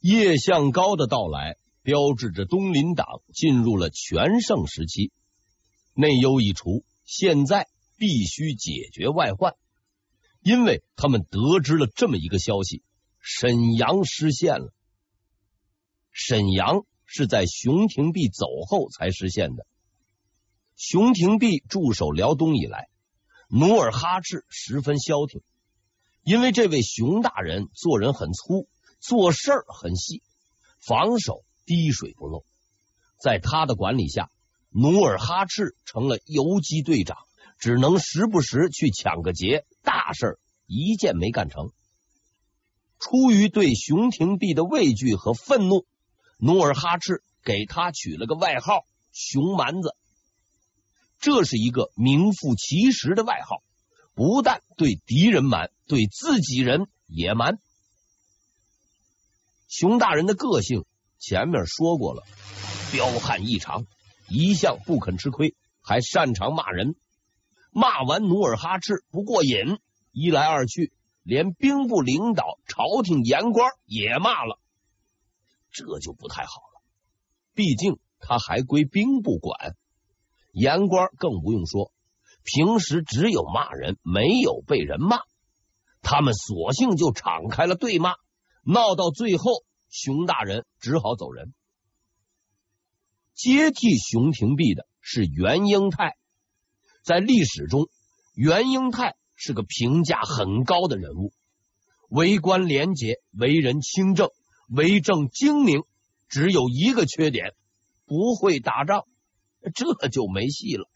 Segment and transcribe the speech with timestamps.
[0.00, 5.12] 叶向高的到来，标志着东林党进入了全盛时期。
[5.94, 9.54] 内忧已除，现在必须解决外患，
[10.42, 12.82] 因为他们得知了这么一个消息：
[13.20, 14.72] 沈阳失陷了。
[16.12, 19.66] 沈阳是在熊廷弼走后才实现的。
[20.76, 22.88] 熊廷弼驻守辽东以来，
[23.48, 25.40] 努尔哈赤十分消停，
[26.22, 28.68] 因为这位熊大人做人很粗，
[29.00, 30.22] 做事儿很细，
[30.80, 32.44] 防守滴水不漏。
[33.18, 34.30] 在他的管理下，
[34.70, 37.16] 努尔哈赤成了游击队长，
[37.58, 41.72] 只能时不时去抢个劫，大事一件没干成。
[42.98, 45.86] 出于对熊廷弼的畏惧和愤怒，
[46.38, 49.94] 努尔哈赤给他取了个外号“熊蛮子”。
[51.20, 53.62] 这是一个名副其实的外号，
[54.14, 57.58] 不但对敌人蛮，对自己人也蛮。
[59.78, 60.86] 熊大人的个性
[61.18, 62.22] 前面说过了，
[62.92, 63.84] 彪悍异常。
[64.26, 66.96] 一向不肯吃亏，还擅长骂人。
[67.72, 69.78] 骂完努尔哈赤不过瘾，
[70.12, 74.58] 一来二去，连兵部领导、朝廷言官也骂了。
[75.70, 76.80] 这就不太好了，
[77.52, 79.76] 毕竟他还归兵部管，
[80.52, 81.92] 言官更不用说。
[82.44, 85.18] 平时只有骂人，没有被人骂，
[86.00, 88.14] 他们索性就敞开了对骂，
[88.68, 91.54] 闹到最后，熊大人只好走人。
[93.32, 96.16] 接替熊廷弼的是袁英泰，
[97.04, 97.88] 在历史中，
[98.34, 101.32] 袁英泰是个评价很高的人物，
[102.08, 104.30] 为官廉洁，为人清正，
[104.68, 105.84] 为政精明，
[106.26, 107.54] 只有一个缺点，
[108.04, 109.04] 不会打仗，
[109.76, 110.90] 这就没戏了。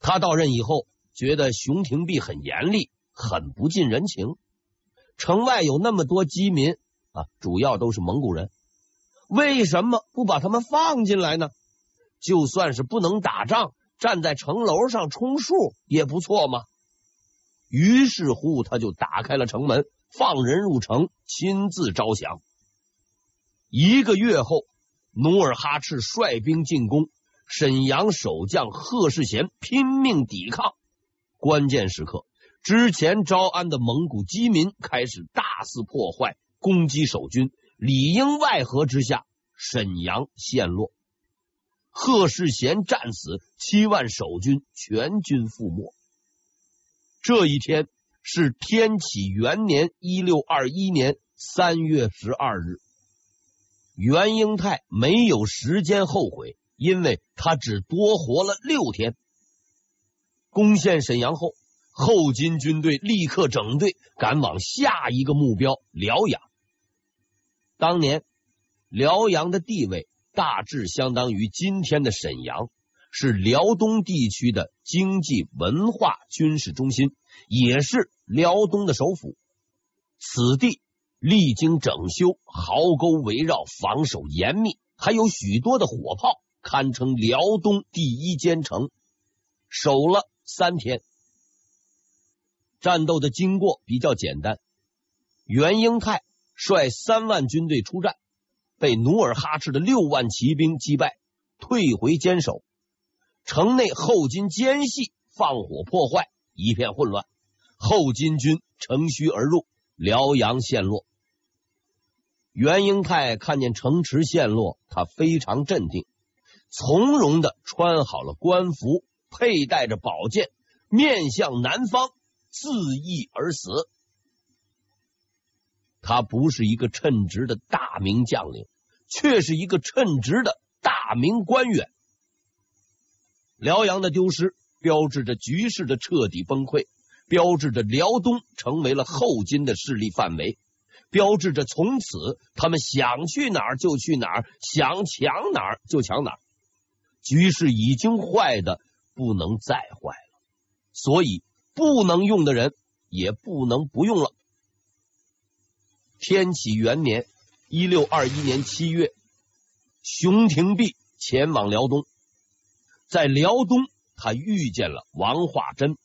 [0.00, 4.38] 他到任以后，觉得熊廷弼很严厉，很不近人情。
[5.16, 6.76] 城外有那么多饥民
[7.12, 8.50] 啊，主要都是蒙古人。
[9.28, 11.48] 为什么不把他们放进来呢？
[12.20, 15.54] 就算是不能打仗，站在城楼上充数
[15.86, 16.64] 也不错嘛。
[17.68, 22.40] 于是乎，他就打开了城门，放人入城，亲自招降。
[23.68, 24.64] 一个月后，
[25.10, 27.08] 努尔哈赤率兵进攻，
[27.46, 30.74] 沈阳守将贺世贤拼命抵抗。
[31.36, 32.24] 关键时刻，
[32.64, 37.52] 之前招安的蒙古饥民开始大肆破坏，攻击守军。
[37.76, 40.90] 里应外合之下，沈阳陷落，
[41.90, 45.92] 贺世贤战死，七万守军全军覆没。
[47.20, 47.86] 这一天
[48.22, 52.78] 是天启元年一六二一年三月十二日。
[53.94, 59.16] 袁英泰没有时间后悔，因为他只多活了六天。
[60.48, 61.52] 攻陷沈阳后，
[61.96, 66.42] 后金军队立刻整队赶往下一个目标辽阳。
[67.76, 68.24] 当年，
[68.88, 72.68] 辽阳的地位大致相当于今天的沈阳，
[73.12, 77.14] 是辽东地区的经济、文化、军事中心，
[77.46, 79.36] 也是辽东的首府。
[80.18, 80.80] 此地
[81.20, 88.90] 历经整修，壕沟围绕，防守严密，还有许多的火炮，堪称辽东第一坚城。
[89.68, 91.00] 守了三天，
[92.84, 94.60] 战斗的经过比较简单。
[95.44, 96.22] 袁英泰。
[96.56, 98.14] 率三万军队出战，
[98.78, 101.16] 被努尔哈赤的六万骑兵击败，
[101.58, 102.62] 退回坚守。
[103.44, 107.26] 城内后金奸细放火破坏，一片混乱。
[107.76, 109.66] 后金军乘虚而入，
[109.96, 111.04] 辽阳陷落。
[112.52, 116.06] 袁英泰看见城池陷落，他非常镇定，
[116.70, 120.50] 从容的穿好了官服，佩戴着宝剑，
[120.88, 122.10] 面向南方，
[122.54, 123.88] 自缢而死。
[126.00, 128.66] 他不是一个称职的大明将领，
[129.08, 131.90] 却是一个称职的大明官员。
[133.56, 136.86] 辽阳的丢失，标志着局势的彻底崩溃，
[137.26, 140.58] 标志着辽东成为了后金的势力范围，
[141.10, 146.38] 标志着从此他们想去哪儿就去哪儿，想抢哪儿就抢哪儿。
[147.22, 148.78] 局势已经坏的
[149.14, 150.40] 不能再坏了，
[150.92, 151.42] 所以
[151.74, 152.74] 不能用的人
[153.08, 154.32] 也不能不用了。
[156.18, 157.26] 天启元年
[157.68, 159.12] （一六二一年七月），
[160.02, 162.06] 熊廷弼前往辽东，
[163.06, 165.96] 在辽东，他遇见了王化贞。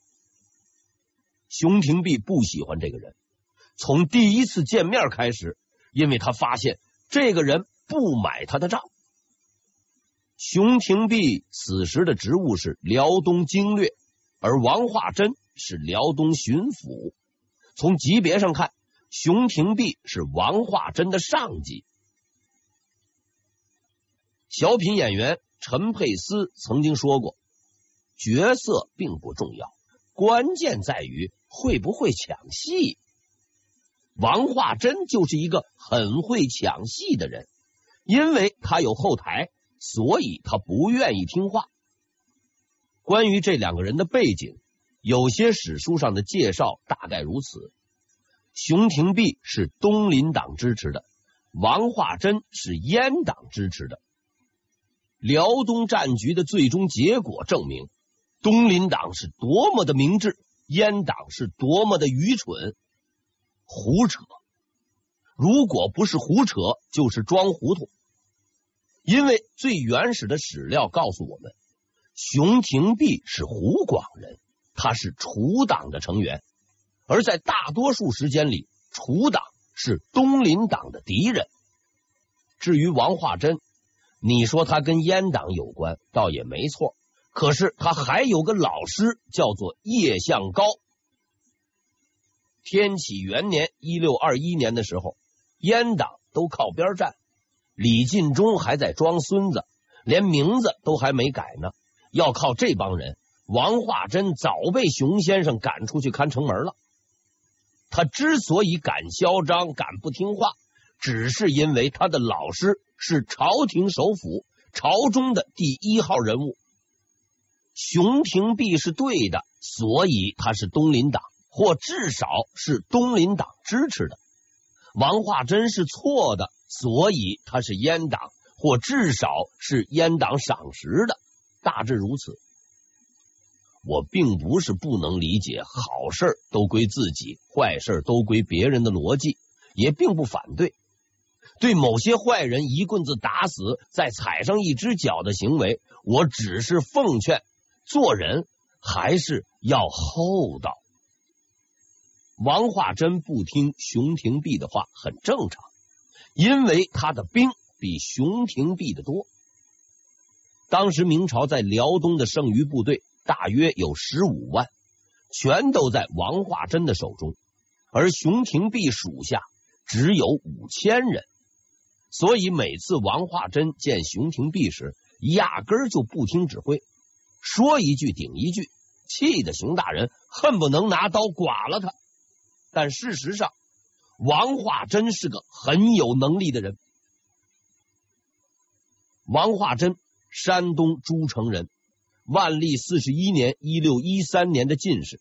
[1.47, 3.15] 熊廷弼不喜欢这个人，
[3.75, 5.57] 从第一次见面开始，
[5.93, 6.79] 因为他发现
[7.09, 8.81] 这个人不买他的账。
[10.37, 13.93] 熊廷弼此时的职务是辽东经略，
[14.39, 17.13] 而王化贞是辽东巡抚。
[17.75, 18.73] 从级别上看，
[19.11, 21.85] 熊廷弼是王化贞的上级。
[24.49, 27.37] 小品演员陈佩斯曾经说过
[28.17, 29.71] ：“角色并不重要，
[30.13, 32.97] 关键在于会不会抢戏。”
[34.15, 37.47] 王化贞就是一个很会抢戏的人，
[38.03, 41.69] 因为他有后台，所以他不愿意听话。
[43.01, 44.59] 关于这两个人的背景，
[45.01, 47.71] 有些史书上的介绍大概如此：
[48.53, 51.05] 熊廷弼是东林党支持的，
[51.51, 54.01] 王化贞是阉党支持的。
[55.17, 57.89] 辽东战局的最终结果证明，
[58.41, 60.37] 东林党是多么的明智，
[60.67, 62.75] 阉党是多么的愚蠢。
[63.63, 64.23] 胡扯！
[65.35, 66.55] 如果不是胡扯，
[66.91, 67.89] 就是装糊涂。
[69.03, 71.53] 因为最原始的史料告诉我们，
[72.15, 74.39] 熊廷弼是湖广人，
[74.81, 76.41] 他是楚党的成员，
[77.05, 79.43] 而在大多数时间里，楚党
[79.75, 81.47] 是东林党的敌人。
[82.59, 83.59] 至于王化贞，
[84.19, 86.95] 你说他跟阉党有关，倒也没错。
[87.31, 90.63] 可是他还有个老师，叫做叶向高。
[92.63, 95.17] 天启元年（一六二一年）的时候，
[95.59, 97.15] 阉党都靠边站，
[97.75, 99.65] 李进忠还在装孙子，
[100.03, 101.69] 连名字都还没改呢。
[102.11, 103.17] 要靠这帮人，
[103.49, 106.75] 王化贞早被熊先生赶出去看城门了。
[107.89, 110.51] 他之所以敢嚣张、敢不听话，
[110.99, 116.55] 只是因为他的老师是朝廷首辅、朝中的第一号人物。
[117.73, 121.23] 熊廷弼是对的，所以他是东林党。
[121.51, 124.19] 或至少是东林党支持的，
[124.93, 131.17] 王化贞是错的，所以他是阉党，或至少是阉党赏识的，
[131.63, 132.39] 大致如此。
[133.81, 139.37] 我并不是不能理解好事都归自己，坏事都归别人的逻辑，
[139.73, 140.73] 也并不反对。
[141.59, 147.41] 对某些坏人一棍子打死，再踩上一只脚的行为，我只是奉劝
[147.85, 148.47] 做人
[148.79, 150.77] 还是要厚道。
[152.37, 155.63] 王化贞不听熊廷弼的话很正常，
[156.33, 159.25] 因为他的兵比熊廷弼的多。
[160.69, 164.69] 当时明朝在辽东的剩余部队大约有十五万，
[165.31, 167.35] 全都在王化贞的手中，
[167.91, 169.43] 而熊廷弼属下
[169.85, 171.25] 只有五千人，
[172.09, 176.81] 所以每次王化贞见熊廷弼时，压根儿就不听指挥，
[177.39, 178.71] 说一句顶一句，
[179.07, 181.93] 气得熊大人恨不能拿刀剐了他。
[182.71, 183.53] 但事实上，
[184.17, 186.79] 王化贞是个很有能力的人。
[189.27, 189.97] 王化贞，
[190.31, 191.69] 山东诸城人，
[192.31, 195.19] 万历四十一年（一六一三年）的进士，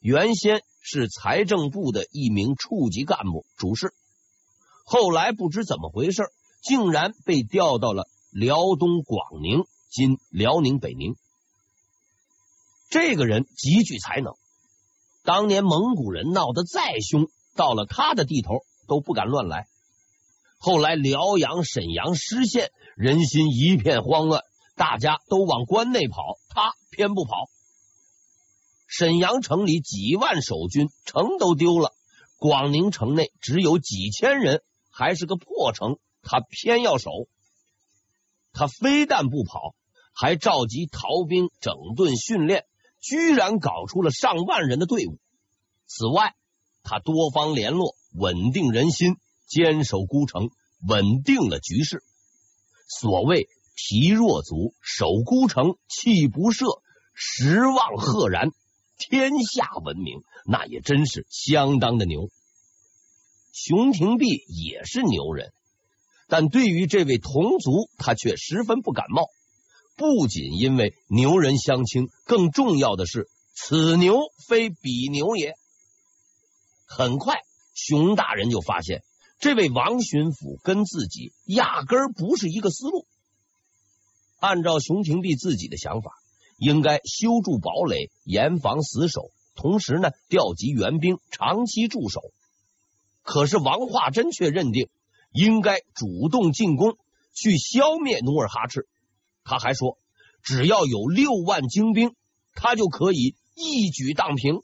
[0.00, 3.94] 原先是财政部的一名处级干部、主事，
[4.84, 6.24] 后来不知怎么回事，
[6.60, 11.14] 竟然被调到了辽东广宁（今辽宁北宁）。
[12.90, 14.34] 这个人极具才能。
[15.22, 19.68] 当年蒙古人闹得再凶，到了他的地头都不敢乱来。
[20.58, 24.42] 后来辽阳、沈阳失陷，人心一片慌乱，
[24.74, 27.48] 大家都往关内跑，他偏不跑。
[28.86, 31.90] 沈阳城里几万守军，城都丢了；
[32.36, 37.10] 广宁城内只有几千人，还是个破城，他偏要守。
[38.52, 39.74] 他非但不跑，
[40.12, 42.66] 还召集逃兵，整顿训练。
[43.00, 45.18] 居然搞出了上万人的队伍。
[45.86, 46.36] 此外，
[46.84, 49.16] 他多方联络，稳定人心，
[49.48, 50.50] 坚守孤城，
[50.86, 52.04] 稳定了局势。
[52.86, 56.80] 所谓体若足，守孤城，气不慑，
[57.14, 58.50] 十望赫然，
[58.98, 62.30] 天下闻名，那也真是相当的牛。
[63.52, 65.52] 熊廷弼也是牛人，
[66.28, 69.28] 但对于这位同族，他却十分不感冒。
[69.94, 75.54] 不仅因为牛人相轻，更重要的是，此牛非彼牛也。
[76.86, 77.40] 很快，
[77.74, 79.02] 熊大人就发现，
[79.38, 83.06] 这位王巡抚跟自己压根儿不是一个思路。
[84.42, 86.10] 按照熊廷弼自己的想法，
[86.58, 92.20] 应该修筑堡垒，严防死守，同时呢，调集援兵，长期驻守。
[93.22, 94.88] 可是王化贞却认定，
[95.30, 96.96] 应该主动进攻，
[97.32, 98.88] 去消灭努尔哈赤。
[99.44, 99.96] 他还说，
[100.42, 102.16] 只要有六万精兵，
[102.52, 104.62] 他就可以一举荡平。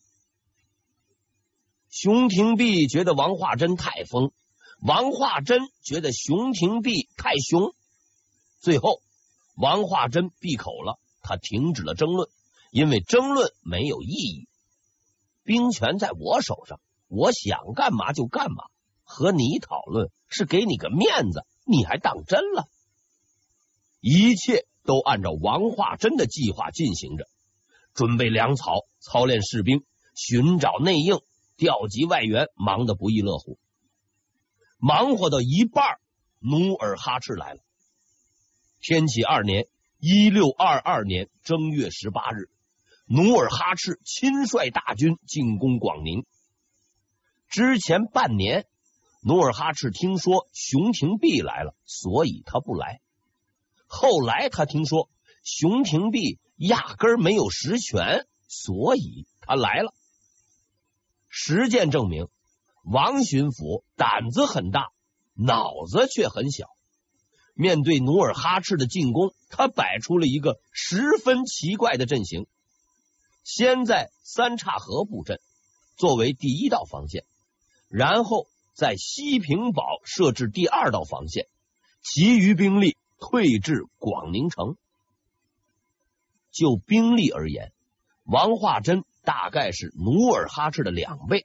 [1.88, 4.32] 熊廷弼觉得王化贞太疯，
[4.82, 7.72] 王化贞觉得熊廷弼太熊。
[8.60, 9.02] 最后，
[9.60, 12.28] 王化贞闭口了，他停止了争论，
[12.70, 14.48] 因为争论没有意义。
[15.42, 18.66] 兵权在我手上，我想干嘛就干嘛，
[19.02, 22.68] 和你讨论是给你个面子，你还当真了？
[24.00, 27.26] 一切都按照王化贞的计划进行着，
[27.94, 29.84] 准备粮草、操练士兵、
[30.14, 31.18] 寻找内应、
[31.56, 33.58] 调集外援，忙得不亦乐乎。
[34.76, 35.98] 忙活到一半，
[36.38, 37.60] 努尔哈赤来了。
[38.80, 39.66] 天启二年
[39.98, 42.48] （一六二二年）正月十八日，
[43.06, 46.24] 努尔哈赤亲率大军进攻广宁。
[47.48, 48.66] 之前半年，
[49.20, 53.00] 努尔哈赤听说熊廷弼来了，所以他不来。
[53.86, 55.10] 后来他听说
[55.42, 59.92] 熊廷弼压根没有实权，所以他来了。
[61.28, 62.28] 实践证明，
[62.84, 64.92] 王巡抚胆子很大，
[65.34, 66.68] 脑子却很小。
[67.60, 72.46] 面对努尔哈赤的进攻，他摆出了一个十分奇怪的阵型：
[73.42, 75.40] 先在三岔河布阵，
[75.96, 77.24] 作为第一道防线，
[77.88, 81.48] 然后在西平堡设置第二道防线，
[82.00, 84.76] 其余兵力退至广宁城。
[86.52, 87.72] 就兵力而言，
[88.22, 91.44] 王化贞大概是努尔哈赤的两倍，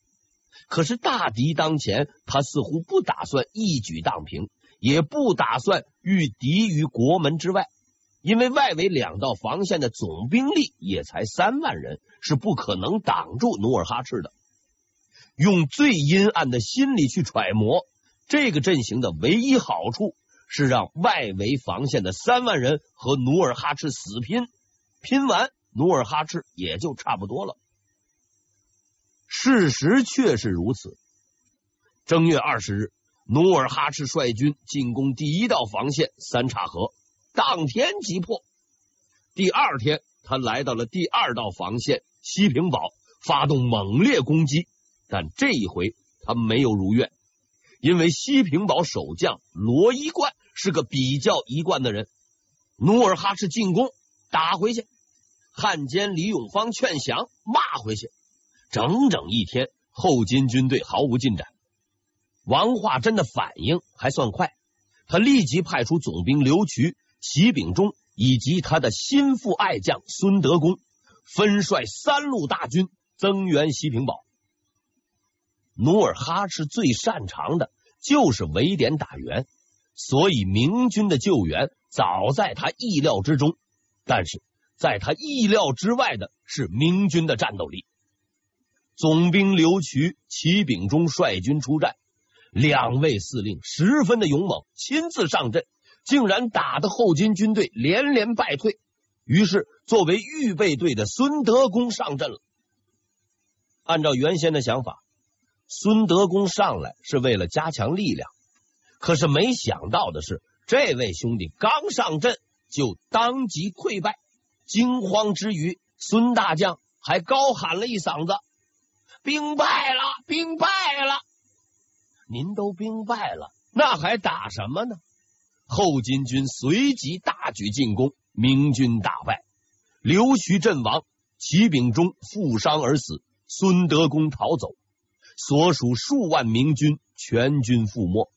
[0.67, 4.51] 可是大敌当前，他似乎不打算一举荡平。
[4.83, 7.69] 也不打算御敌于国门之外，
[8.19, 14.33] 因为外围两道防线的总兵力也才三万人，是不可能挡住努尔哈赤的。
[15.37, 17.87] 用最阴暗的心理去揣摩，
[18.27, 20.17] 这个阵型的唯一好处
[20.49, 24.49] 是让外围防线的三万人和努尔哈赤死拼，
[25.01, 27.57] 拼完努尔哈赤也就差不多了。
[29.27, 30.97] 事实确实如此。
[32.03, 32.91] 正月二十日。
[33.25, 36.93] 努尔哈赤率军进攻第一道防线三岔河，
[37.33, 38.43] 当天击破。
[39.33, 42.91] 第二天，他来到了第二道防线西平堡，
[43.25, 44.67] 发动猛烈攻击。
[45.07, 47.11] 但这一回他没有如愿，
[47.79, 52.07] 因为西平堡守将罗一贯是个比较一贯的人。
[52.75, 53.89] 努尔哈赤进攻，
[54.31, 54.81] 打回去；
[55.51, 58.09] 汉奸李永芳劝降，骂回去。
[58.71, 61.47] 整整一天，后金军队毫无进展。
[62.43, 64.53] 王化贞的反应还算快，
[65.07, 70.77] 他立即派出总兵刘渠、齐秉忠以及他的心腹爱将孙德公，
[71.23, 74.25] 分率三路大军增援西平堡。
[75.75, 77.71] 努尔哈赤最擅长的
[78.01, 79.47] 就是围点打援，
[79.95, 83.57] 所以明军的救援早在他意料之中。
[84.03, 84.43] 但是
[84.75, 87.85] 在他意料之外的是明军的战斗力。
[88.95, 91.95] 总兵刘渠、齐秉忠率军出战。
[92.53, 95.65] 两位司令十分的勇猛，亲自上阵，
[96.05, 98.79] 竟然打得后金军队连连败退。
[99.25, 102.41] 于是，作为预备队的孙德公上阵了。
[103.83, 105.03] 按照原先的想法，
[105.67, 108.29] 孙德公上来是为了加强力量。
[108.99, 112.37] 可是没想到的是，这位兄弟刚上阵
[112.69, 114.15] 就当即溃败。
[114.65, 118.33] 惊慌之余，孙大将还高喊了一嗓子
[119.21, 120.67] ：“兵败了，兵败
[121.05, 121.19] 了！”
[122.33, 124.95] 您都兵败了，那还打什么呢？
[125.67, 129.43] 后金军随即大举进攻，明军大败，
[130.01, 131.05] 刘徐阵亡，
[131.37, 134.75] 齐秉忠负伤而死，孙德公逃走，
[135.37, 138.31] 所属数万明军全军覆没。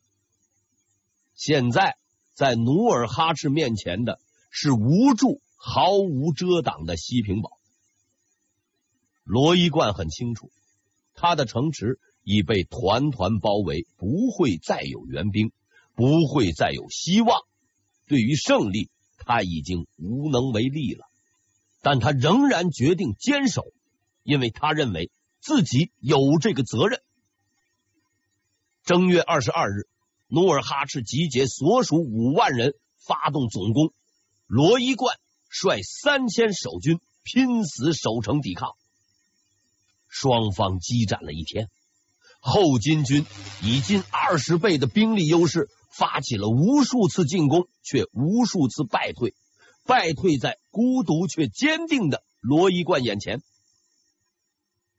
[1.35, 1.97] 现在
[2.35, 7.59] 在努尔哈赤面前的是无助、毫无遮挡的西平堡。
[9.25, 10.51] 罗一贯很清楚，
[11.15, 11.99] 他的城池。
[12.27, 15.53] 已被团团包围，不会再有援兵，
[15.95, 17.43] 不会再有希望。
[18.09, 21.07] 对于胜利，他已经无能为力了。
[21.83, 23.63] 但他仍然决定坚守，
[24.25, 27.01] 因为他认为自己有这个责任。
[28.83, 29.87] 正月二十二日，
[30.27, 33.93] 努尔哈赤集结所属五万人，发动总攻。
[34.49, 35.17] 罗一贯
[35.49, 38.73] 率三千守军拼死守城抵抗，
[40.09, 41.71] 双方激战了一天。
[42.47, 43.27] 后金军
[43.61, 49.35] 以近二十倍的兵力优势，发起了无数次进攻，却无数次败退，
[49.85, 53.43] 败退在孤独却坚定的罗一贯眼前。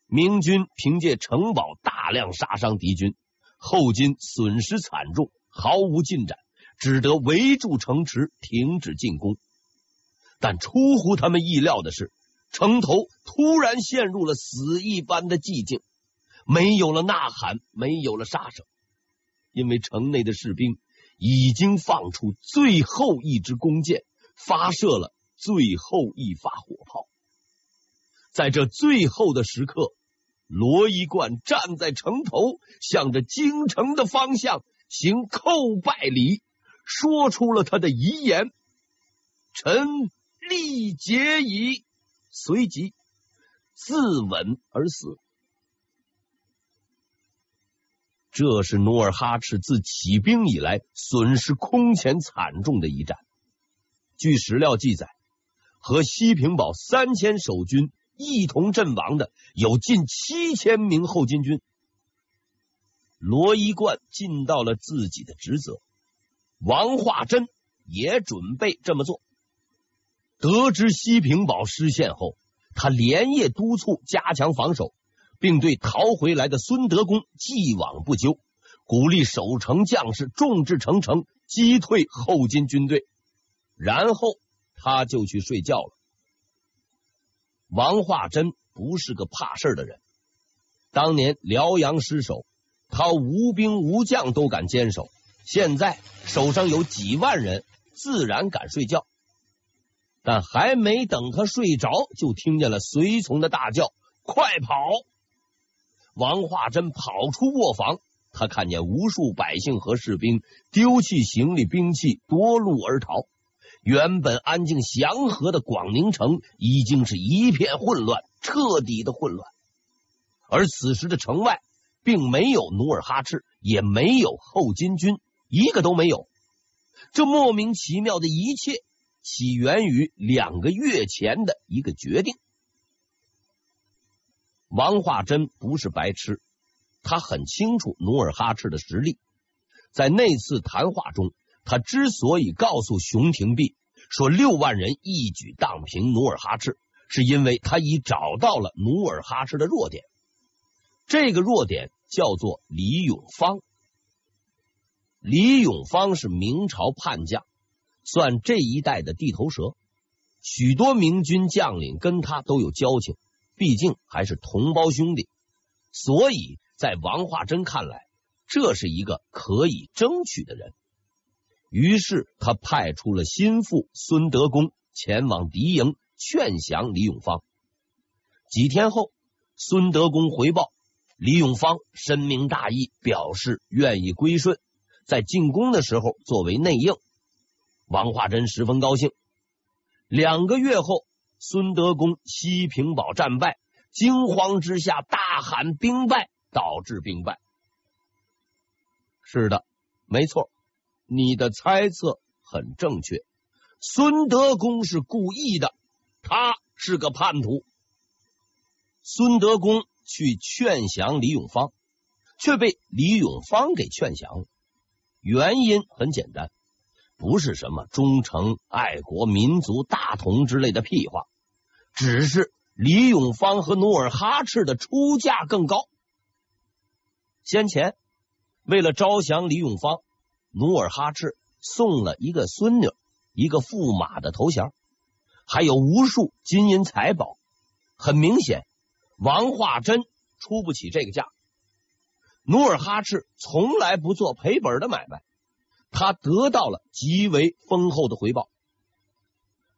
[0.08, 3.16] 明军凭借城堡大量杀伤敌军，
[3.56, 6.38] 后金损失惨重，毫无进展，
[6.78, 9.38] 只得围住城池，停止进攻。
[10.42, 12.12] 但出乎他们意料的是，
[12.52, 15.80] 城头突然陷入了死一般的寂静。
[16.48, 18.66] 没有了呐喊，没有了杀声，
[19.52, 20.80] 因为城内的士兵
[21.18, 24.06] 已经放出最后一支弓箭，
[24.38, 27.10] 发射了最后一发火炮。
[28.32, 29.94] 在这最后的时刻，
[30.48, 36.42] 罗一贯站在城头，向着京城的方向行叩拜礼，
[36.86, 38.54] 说出了他的遗言
[39.52, 39.86] ：“臣
[40.40, 41.84] 力竭矣。”
[42.32, 42.94] 随即
[43.74, 45.18] 自刎而死。
[48.38, 53.18] 这是努尔哈赤自起兵以来损失空前惨重的一战。
[54.16, 55.10] 据史料记载，
[55.80, 61.62] 和西平堡三千守军一同阵亡的有近七千名后金军。
[63.18, 65.82] 罗一贯尽到了自己的职责，
[66.60, 67.48] 王化贞
[67.86, 69.20] 也准备这么做。
[70.38, 72.38] 得知西平堡失陷后，
[72.76, 74.94] 他连夜督促加强防守。
[75.40, 78.40] 并对逃回来的孙德公既往不咎，
[78.86, 83.06] 鼓励守城将士众志成城，击退后金军队。
[83.76, 84.38] 然后
[84.76, 85.98] 他就去睡觉了。
[87.70, 90.00] 王化贞不是个怕事的人，
[90.92, 92.46] 当年辽阳失守，
[92.90, 95.10] 他无兵无将都敢坚守，
[95.46, 97.64] 现在手上有几万人，
[97.94, 99.06] 自然敢睡觉。
[100.24, 104.76] 但还没等他睡着，就听见了随从的大叫：“快跑！”
[106.18, 108.00] 王化贞跑出卧房，
[108.32, 113.28] 他看见无数百姓和士兵丢弃行李兵器，夺路而逃。
[113.84, 119.48] 原本安静祥和的广宁城已经是一片混乱，彻底的混乱。
[120.50, 121.62] 而此时的城外
[122.04, 126.28] 并没有努尔哈赤，也没有后金军，一个都没有。
[127.12, 128.82] 这莫名其妙的一切，
[129.22, 132.34] 起源于两个月前的一个决定。
[134.68, 136.42] 王化贞不是白痴，
[137.02, 139.18] 他很清楚努尔哈赤的实力。
[139.92, 141.34] 在那次谈话中，
[141.64, 143.76] 他之所以告诉熊廷弼
[144.10, 150.04] 说六万人一举荡平努尔哈赤，是因为他已找到了努尔哈赤的弱点。
[151.08, 153.60] 这个弱点叫做李永芳。
[155.20, 157.46] 李永芳是明朝叛将，
[158.04, 159.76] 算这一代的地头蛇，
[160.42, 163.16] 许多明军将领跟他都有交情。
[163.58, 165.28] 毕竟还是同胞兄弟，
[165.92, 168.06] 所以在王化贞看来，
[168.46, 170.76] 这是一个可以争取的人。
[171.72, 177.42] 于是他派出了心腹孙德公前往敌营劝降李永芳。
[178.48, 179.12] 几天后，
[179.56, 180.72] 孙德公回报，
[181.16, 184.60] 李永芳深明大义，表示愿意归顺，
[185.08, 186.94] 在进攻的时候作为内应。
[187.88, 189.10] 王化贞十分高兴。
[190.08, 191.08] 两个月后。
[191.40, 193.60] 孙德公西平堡战败，
[193.92, 197.40] 惊慌之下大喊兵败，导致兵败。
[199.22, 199.66] 是的，
[200.06, 200.50] 没错，
[201.06, 203.24] 你的猜测很正确。
[203.80, 205.76] 孙德公是故意的，
[206.22, 207.64] 他是个叛徒。
[209.04, 211.72] 孙德公去劝降李永芳，
[212.40, 214.46] 却被李永芳给劝降了。
[215.22, 216.52] 原因很简单。
[217.18, 221.24] 不是什么忠诚、爱国、民族大同之类的屁话，
[221.94, 225.88] 只是李永芳和努尔哈赤的出价更高。
[227.44, 227.96] 先前
[228.64, 230.02] 为了招降李永芳，
[230.52, 232.90] 努尔哈赤送了一个孙女、
[233.34, 234.72] 一个驸马的头衔，
[235.46, 237.38] 还有无数金银财宝。
[237.96, 238.68] 很明显，
[239.18, 240.04] 王化贞
[240.38, 241.26] 出不起这个价。
[242.44, 245.24] 努尔哈赤从来不做赔本的买卖。
[245.98, 248.50] 他得到了极为丰厚的回报。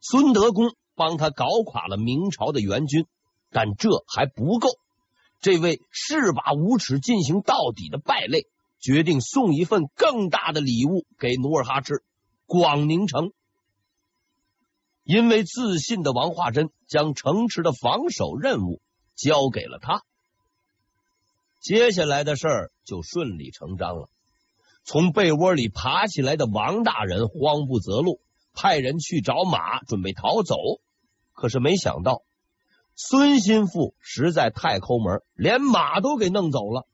[0.01, 3.05] 孙德公帮他搞垮了明朝的援军，
[3.51, 4.67] 但这还不够。
[5.39, 8.47] 这位誓把无耻进行到底的败类，
[8.81, 12.03] 决定送一份更大的礼物给努尔哈赤——
[12.45, 13.31] 广宁城。
[15.05, 18.81] 因为自信的王化贞将城池的防守任务
[19.15, 20.03] 交给了他，
[21.61, 24.09] 接下来的事儿就顺理成章了。
[24.91, 28.21] 从被窝里爬起来的王大人慌不择路，
[28.55, 30.55] 派人去找马，准备逃走。
[31.31, 32.23] 可是没想到，
[32.95, 36.87] 孙心腹实在太抠门，连马都给弄走了，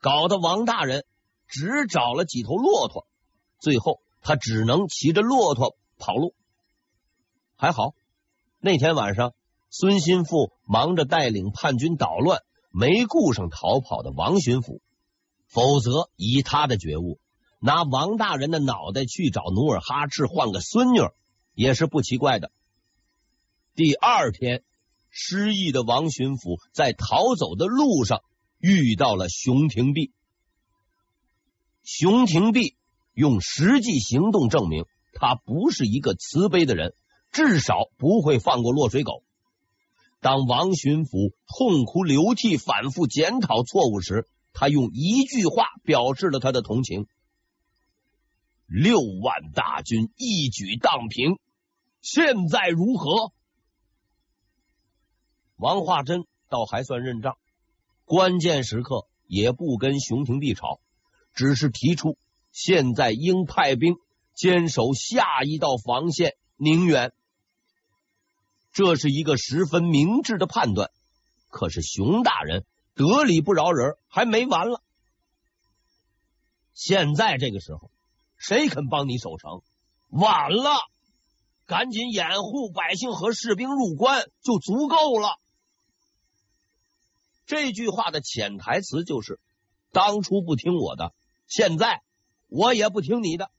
[0.00, 1.04] 搞得王大人
[1.46, 3.06] 只找了几头骆驼。
[3.58, 6.34] 最后，他只能骑着骆驼跑路。
[7.56, 7.92] 还好，
[8.58, 9.34] 那天晚上，
[9.68, 14.80] 孙心腹忙着带领叛军捣乱，没顾上逃跑的王巡抚。
[15.48, 17.18] 否则，以他的觉悟，
[17.58, 21.00] 拿王大人的脑袋去找努尔哈赤换个孙女
[21.54, 22.52] 也是不奇怪的。
[23.74, 24.62] 第二天，
[25.08, 28.20] 失忆的王巡抚在逃走的路上
[28.58, 30.12] 遇到了熊廷弼。
[31.82, 32.76] 熊廷弼
[33.14, 34.84] 用实际行动证明，
[35.14, 36.94] 他不是一个慈悲的人，
[37.32, 39.22] 至少不会放过落水狗。
[40.20, 47.06] 当王巡抚痛哭流涕、反复检讨错误时，他用一句话表示了他的同情：
[48.66, 51.38] 六万大军一举荡平，
[52.00, 53.32] 现在如何？
[55.56, 57.36] 王化贞倒还算认账，
[58.04, 60.80] 关键时刻也不跟熊廷弼吵，
[61.34, 62.16] 只是提出
[62.52, 63.96] 现在应派兵
[64.34, 67.12] 坚守下一道防线宁远。
[68.72, 70.90] 这是一个十分明智的判断，
[71.48, 72.64] 可是熊大人
[72.98, 74.82] 得理不饶人，还没完了。
[76.74, 77.92] 现在这个时候，
[78.36, 79.62] 谁肯帮你守城？
[80.08, 80.72] 晚了，
[81.64, 85.38] 赶紧掩护百姓和士兵入关就足够了。
[87.46, 89.38] 这句话的潜台词就是：
[89.92, 91.14] 当初不听我的，
[91.46, 92.02] 现在
[92.48, 93.50] 我也不听你的。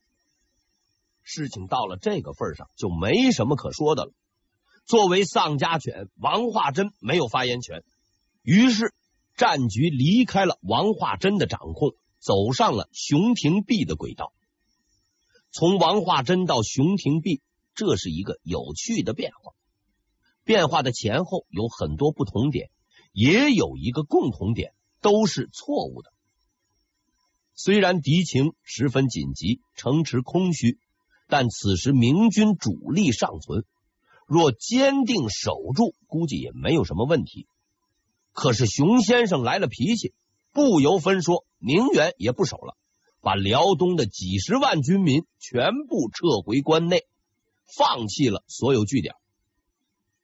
[1.24, 4.12] 事情到了这个份上，就没什么可说的了。
[4.86, 7.84] 作为丧家犬，王化贞没有发言权，
[8.42, 8.94] 于是
[9.40, 14.34] 战局离开了王化贞的掌控，走上了熊廷弼的轨道。
[15.50, 17.42] 从王化贞到熊廷弼，
[17.74, 19.54] 这是一个有趣的变化。
[20.44, 22.70] 变化的前后有很多不同点，
[23.14, 26.12] 也有一个共同点，都是错误的。
[27.56, 30.80] 虽然敌情十分紧急，城池空虚，
[31.30, 33.64] 但此时明军主力尚存。
[34.28, 37.48] 若坚定守住，估计也没有什么问题。
[38.40, 40.14] 可是熊先生来了脾气，
[40.54, 42.78] 不由分说，宁远也不守了，
[43.20, 47.04] 把辽东的几十万军民全部撤回关内，
[47.78, 49.16] 放弃了所有据点。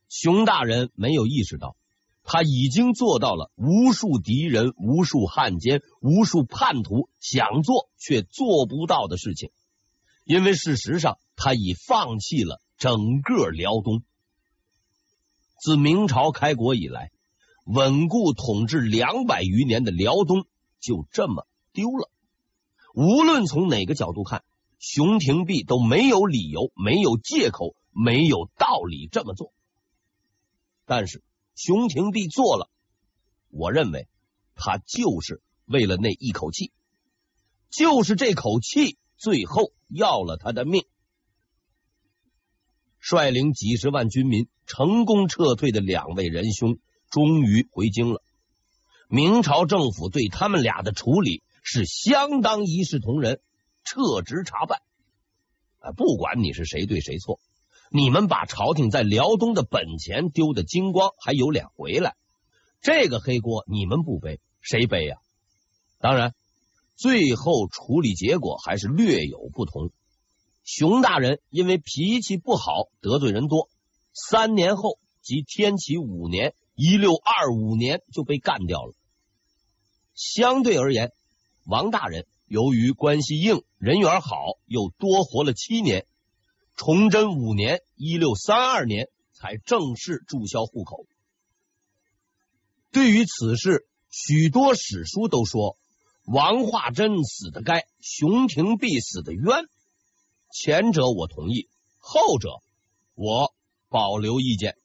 [0.07, 1.75] 熊大人没有意识到，
[2.23, 9.51] 他已经做到了无数敌人、无数汉奸、无数叛徒想做却做不到的事情，
[10.23, 12.61] 因为事实上他已放弃了。
[12.77, 14.03] 整个辽东，
[15.61, 17.11] 自明朝开国以来，
[17.65, 20.45] 稳固统治两百余年的辽东
[20.79, 22.09] 就这么丢了。
[22.93, 24.43] 无论从哪个角度看，
[24.79, 29.51] 熊廷弼都没有理由、没有借口、没有道理这么做。
[30.85, 31.23] 但是
[31.55, 32.69] 熊廷弼做了，
[33.49, 34.07] 我认为
[34.53, 36.71] 他就是为了那一口气，
[37.69, 40.85] 就是这口气，最后要了他的命。
[42.99, 46.77] 率领几十万军民成功撤退的两位仁兄
[47.09, 48.21] 终于回京了。
[49.07, 53.39] 明朝政府对他们俩的处理是相当一视同仁，
[53.83, 54.81] 撤职查办。
[55.79, 57.39] 啊，不管你是谁对谁错，
[57.91, 62.15] 你们把朝廷在辽东的本钱丢的精光，还有脸回来？
[62.81, 65.17] 这个黑锅你们不背，谁背呀？
[65.99, 66.33] 当然，
[66.95, 69.91] 最后处理结果还是略有不同。
[70.63, 73.69] 熊大人因为脾气不好，得罪人多，
[74.13, 78.93] 三年后即天启五年（一六二五年）就被干掉了。
[80.13, 81.11] 相对而言，
[81.65, 86.05] 王大人由于关系硬、人缘好，又多活了七年。
[86.75, 91.05] 崇祯五年（一六三二年）才正式注销户口。
[92.91, 95.77] 对于此事，许多史书都说
[96.25, 99.69] 王化贞死的该，熊廷弼死的冤。
[100.51, 102.61] 前者我同意，后者
[103.13, 103.53] 我
[103.89, 104.77] 保留意见。